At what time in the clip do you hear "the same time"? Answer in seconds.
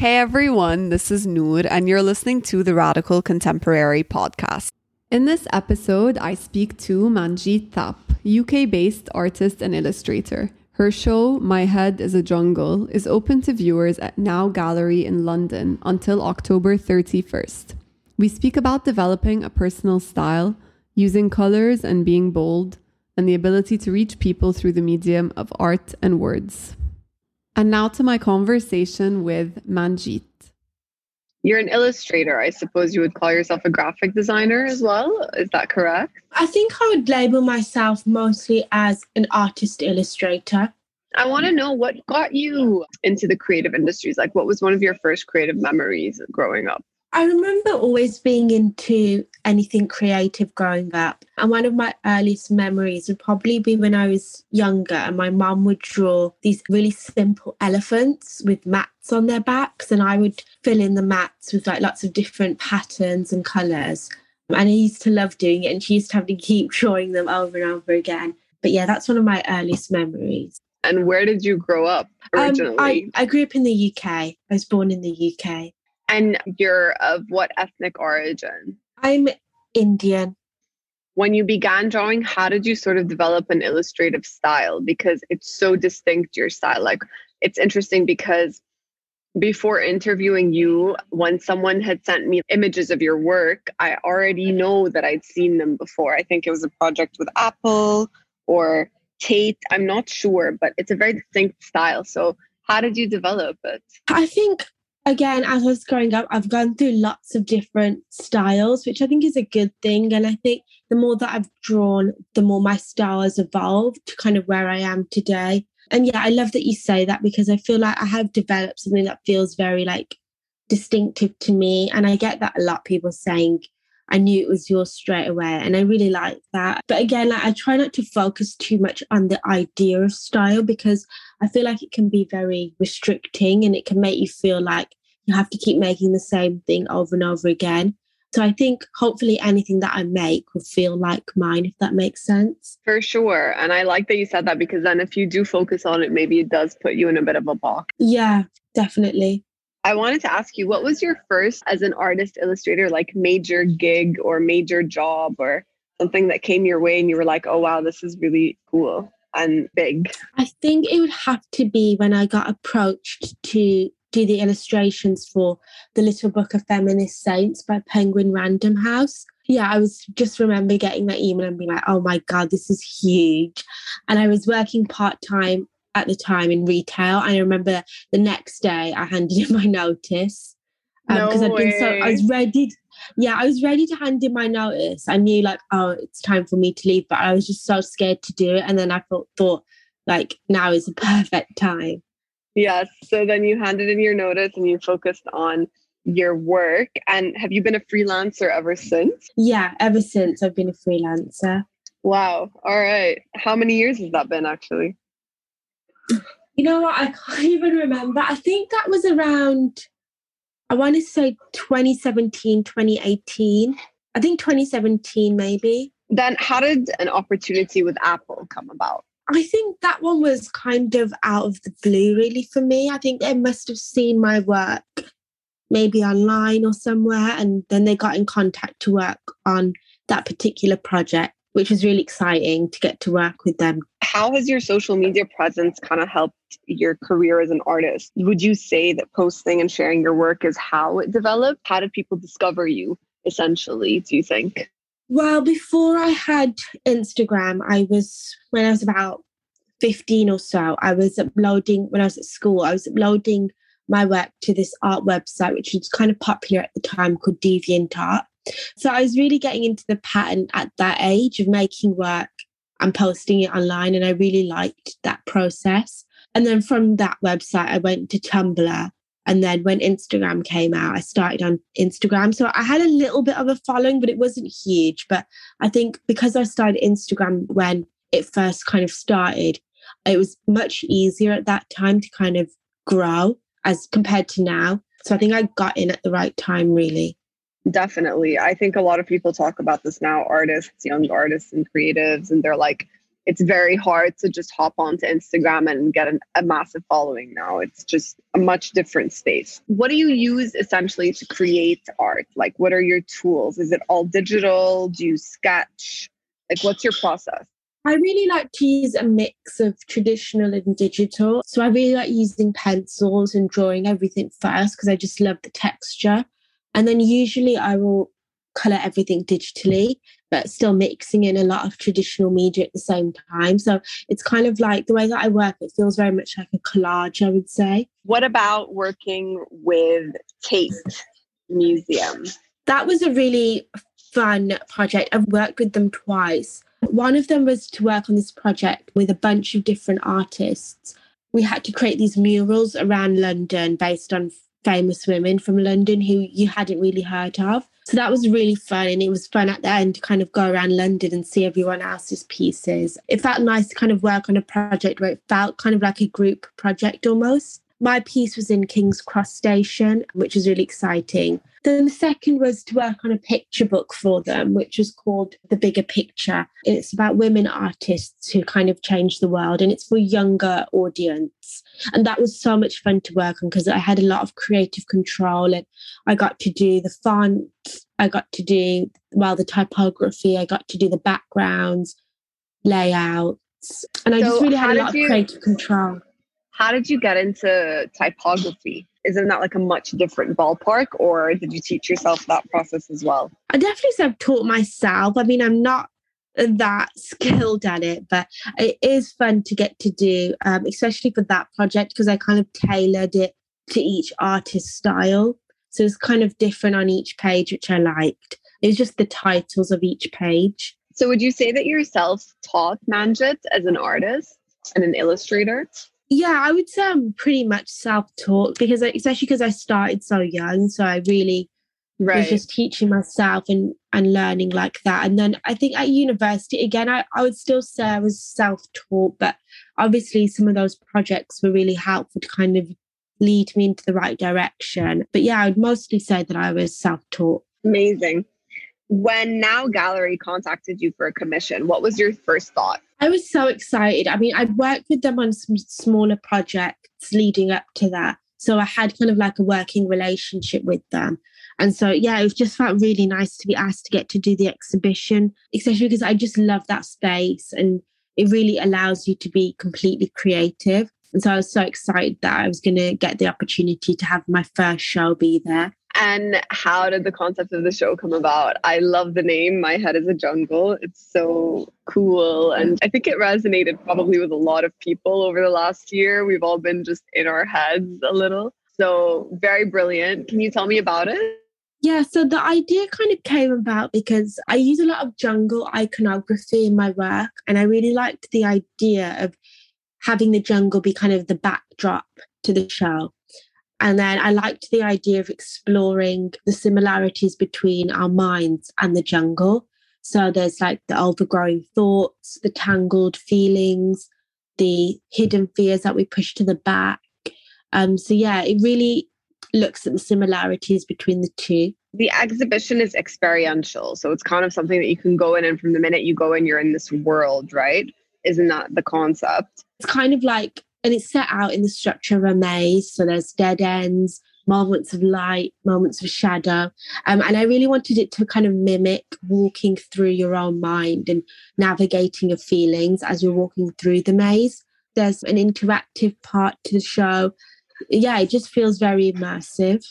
322.72-323.58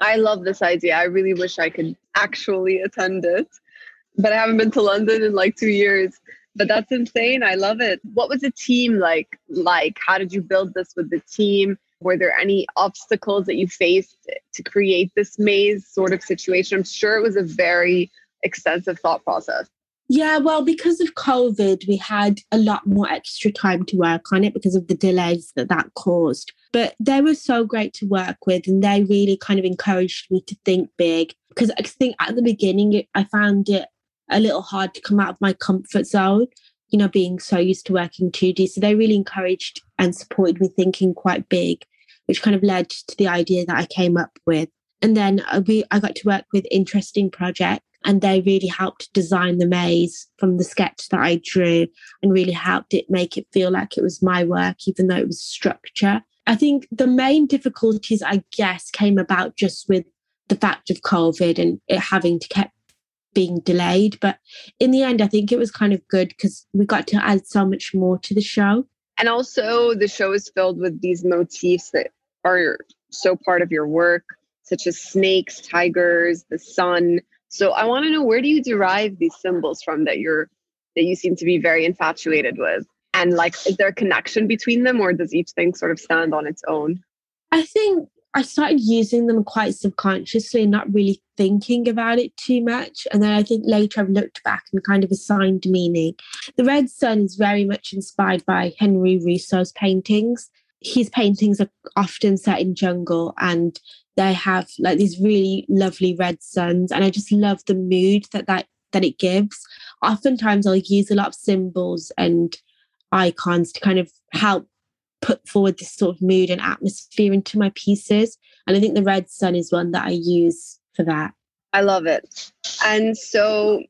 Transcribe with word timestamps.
I 0.00 0.16
love 0.16 0.44
this 0.44 0.62
idea. 0.62 0.96
I 0.96 1.04
really 1.04 1.34
wish 1.34 1.58
I 1.58 1.70
could 1.70 1.96
actually 2.14 2.80
attend 2.80 3.24
it, 3.24 3.48
but 4.16 4.32
I 4.32 4.36
haven't 4.36 4.58
been 4.58 4.70
to 4.72 4.82
London 4.82 5.22
in 5.24 5.34
like 5.34 5.56
two 5.56 5.68
years 5.68 6.14
but 6.58 6.68
that's 6.68 6.92
insane. 6.92 7.42
I 7.42 7.54
love 7.54 7.80
it. 7.80 8.00
What 8.12 8.28
was 8.28 8.40
the 8.40 8.50
team 8.50 8.98
like? 8.98 9.38
Like, 9.48 9.98
how 10.04 10.18
did 10.18 10.32
you 10.32 10.42
build 10.42 10.74
this 10.74 10.92
with 10.96 11.08
the 11.10 11.20
team? 11.20 11.78
Were 12.00 12.16
there 12.16 12.36
any 12.36 12.66
obstacles 12.76 13.46
that 13.46 13.56
you 13.56 13.66
faced 13.66 14.28
to 14.54 14.62
create 14.62 15.12
this 15.16 15.38
maze 15.38 15.86
sort 15.88 16.12
of 16.12 16.22
situation? 16.22 16.78
I'm 16.78 16.84
sure 16.84 17.16
it 17.16 17.22
was 17.22 17.36
a 17.36 17.42
very 17.42 18.10
extensive 18.42 18.98
thought 19.00 19.24
process. 19.24 19.68
Yeah, 20.10 20.38
well, 20.38 20.64
because 20.64 21.00
of 21.00 21.14
COVID, 21.14 21.86
we 21.86 21.96
had 21.96 22.40
a 22.50 22.56
lot 22.56 22.86
more 22.86 23.08
extra 23.10 23.52
time 23.52 23.84
to 23.86 23.96
work 23.96 24.32
on 24.32 24.42
it 24.42 24.54
because 24.54 24.74
of 24.74 24.88
the 24.88 24.94
delays 24.94 25.52
that 25.54 25.68
that 25.68 25.92
caused. 25.94 26.52
But 26.72 26.94
they 26.98 27.20
were 27.20 27.34
so 27.34 27.64
great 27.64 27.92
to 27.94 28.06
work 28.06 28.46
with, 28.46 28.66
and 28.66 28.82
they 28.82 29.04
really 29.04 29.36
kind 29.36 29.58
of 29.58 29.66
encouraged 29.66 30.30
me 30.30 30.40
to 30.46 30.56
think 30.64 30.90
big. 30.96 31.34
Because 31.50 31.70
I 31.78 31.82
think 31.82 32.16
at 32.20 32.36
the 32.36 32.42
beginning, 32.42 33.04
I 33.14 33.24
found 33.24 33.68
it 33.68 33.88
a 34.30 34.40
little 34.40 34.62
hard 34.62 34.94
to 34.94 35.00
come 35.00 35.20
out 35.20 35.30
of 35.30 35.40
my 35.40 35.52
comfort 35.52 36.06
zone, 36.06 36.46
you 36.90 36.98
know, 36.98 37.08
being 37.08 37.38
so 37.38 37.58
used 37.58 37.86
to 37.86 37.92
working 37.92 38.30
2D. 38.30 38.68
So 38.68 38.80
they 38.80 38.94
really 38.94 39.16
encouraged 39.16 39.82
and 39.98 40.14
supported 40.14 40.60
me 40.60 40.68
thinking 40.68 41.14
quite 41.14 41.48
big, 41.48 41.84
which 42.26 42.42
kind 42.42 42.56
of 42.56 42.62
led 42.62 42.90
to 42.90 43.16
the 43.16 43.28
idea 43.28 43.64
that 43.66 43.76
I 43.76 43.86
came 43.86 44.16
up 44.16 44.38
with. 44.46 44.68
And 45.02 45.16
then 45.16 45.40
uh, 45.50 45.62
we, 45.66 45.84
I 45.90 46.00
got 46.00 46.16
to 46.16 46.26
work 46.28 46.44
with 46.52 46.66
interesting 46.70 47.30
projects 47.30 47.84
And 48.04 48.20
they 48.20 48.40
really 48.40 48.66
helped 48.68 49.12
design 49.12 49.58
the 49.58 49.66
maze 49.66 50.26
from 50.38 50.56
the 50.56 50.64
sketch 50.64 51.08
that 51.10 51.20
I 51.20 51.40
drew 51.44 51.86
and 52.22 52.32
really 52.32 52.52
helped 52.52 52.94
it 52.94 53.06
make 53.08 53.36
it 53.36 53.46
feel 53.52 53.70
like 53.70 53.96
it 53.96 54.02
was 54.02 54.22
my 54.22 54.44
work, 54.44 54.76
even 54.86 55.08
though 55.08 55.16
it 55.16 55.26
was 55.26 55.42
structure. 55.42 56.22
I 56.46 56.54
think 56.54 56.88
the 56.90 57.06
main 57.06 57.46
difficulties, 57.46 58.22
I 58.22 58.42
guess, 58.56 58.90
came 58.90 59.18
about 59.18 59.56
just 59.56 59.88
with 59.88 60.04
the 60.48 60.56
fact 60.56 60.90
of 60.90 61.02
COVID 61.02 61.58
and 61.58 61.80
it 61.88 61.98
having 61.98 62.38
to 62.38 62.48
keep 62.48 62.68
being 63.38 63.60
delayed. 63.60 64.18
But 64.20 64.40
in 64.80 64.90
the 64.90 65.04
end, 65.04 65.22
I 65.22 65.28
think 65.28 65.52
it 65.52 65.58
was 65.58 65.70
kind 65.70 65.92
of 65.92 66.06
good 66.08 66.30
because 66.30 66.66
we 66.72 66.84
got 66.84 67.06
to 67.06 67.24
add 67.24 67.46
so 67.46 67.64
much 67.64 67.94
more 67.94 68.18
to 68.18 68.34
the 68.34 68.40
show. 68.40 68.84
And 69.16 69.28
also, 69.28 69.94
the 69.94 70.08
show 70.08 70.32
is 70.32 70.50
filled 70.52 70.80
with 70.80 71.00
these 71.00 71.24
motifs 71.24 71.90
that 71.92 72.08
are 72.44 72.78
so 73.12 73.36
part 73.36 73.62
of 73.62 73.70
your 73.70 73.86
work, 73.86 74.24
such 74.64 74.88
as 74.88 75.00
snakes, 75.00 75.60
tigers, 75.60 76.46
the 76.50 76.58
sun. 76.58 77.20
So 77.48 77.70
I 77.70 77.84
want 77.84 78.06
to 78.06 78.10
know 78.10 78.24
where 78.24 78.42
do 78.42 78.48
you 78.48 78.60
derive 78.60 79.18
these 79.20 79.36
symbols 79.38 79.82
from 79.82 80.04
that 80.06 80.18
you're 80.18 80.50
that 80.96 81.04
you 81.04 81.14
seem 81.14 81.36
to 81.36 81.44
be 81.44 81.58
very 81.58 81.84
infatuated 81.84 82.56
with? 82.58 82.86
And 83.14 83.34
like, 83.34 83.54
is 83.68 83.76
there 83.76 83.88
a 83.88 83.94
connection 83.94 84.48
between 84.48 84.82
them, 84.82 85.00
or 85.00 85.12
does 85.12 85.32
each 85.32 85.50
thing 85.50 85.74
sort 85.74 85.92
of 85.92 86.00
stand 86.00 86.34
on 86.34 86.44
its 86.44 86.64
own? 86.66 87.04
I 87.52 87.62
think 87.62 88.08
I 88.34 88.42
started 88.42 88.80
using 88.80 89.26
them 89.26 89.42
quite 89.42 89.74
subconsciously, 89.74 90.66
not 90.66 90.92
really 90.92 91.22
thinking 91.36 91.88
about 91.88 92.18
it 92.18 92.36
too 92.36 92.62
much. 92.62 93.06
And 93.12 93.22
then 93.22 93.32
I 93.32 93.42
think 93.42 93.62
later 93.66 94.00
I've 94.00 94.10
looked 94.10 94.44
back 94.44 94.64
and 94.72 94.84
kind 94.84 95.02
of 95.02 95.10
assigned 95.10 95.64
meaning. 95.66 96.14
The 96.56 96.64
Red 96.64 96.90
Sun 96.90 97.20
is 97.20 97.36
very 97.36 97.64
much 97.64 97.92
inspired 97.92 98.44
by 98.44 98.74
Henri 98.78 99.18
Rousseau's 99.18 99.72
paintings. 99.72 100.50
His 100.80 101.08
paintings 101.08 101.60
are 101.60 101.70
often 101.96 102.36
set 102.36 102.60
in 102.60 102.74
jungle 102.74 103.34
and 103.38 103.80
they 104.16 104.32
have 104.32 104.68
like 104.78 104.98
these 104.98 105.18
really 105.20 105.64
lovely 105.68 106.14
red 106.14 106.42
suns. 106.42 106.92
And 106.92 107.04
I 107.04 107.10
just 107.10 107.32
love 107.32 107.64
the 107.64 107.74
mood 107.74 108.26
that 108.32 108.46
that, 108.46 108.66
that 108.92 109.04
it 109.04 109.18
gives. 109.18 109.66
Oftentimes 110.02 110.66
I'll 110.66 110.76
use 110.76 111.10
a 111.10 111.14
lot 111.14 111.28
of 111.28 111.34
symbols 111.34 112.12
and 112.18 112.54
icons 113.10 113.72
to 113.72 113.80
kind 113.80 113.98
of 113.98 114.10
help 114.32 114.68
put 115.20 115.46
forward 115.48 115.78
this 115.78 115.92
sort 115.92 116.16
of 116.16 116.22
mood 116.22 116.50
and 116.50 116.60
atmosphere 116.60 117.32
into 117.32 117.58
my 117.58 117.72
pieces. 117.74 118.38
And 118.66 118.76
I 118.76 118.80
think 118.80 118.94
the 118.94 119.02
red 119.02 119.30
sun 119.30 119.54
is 119.54 119.72
one 119.72 119.92
that 119.92 120.06
I 120.06 120.10
use 120.10 120.78
for 120.94 121.04
that. 121.04 121.32
I 121.72 121.82
love 121.82 122.06
it. 122.06 122.52
And 122.84 123.16
so, 123.16 123.82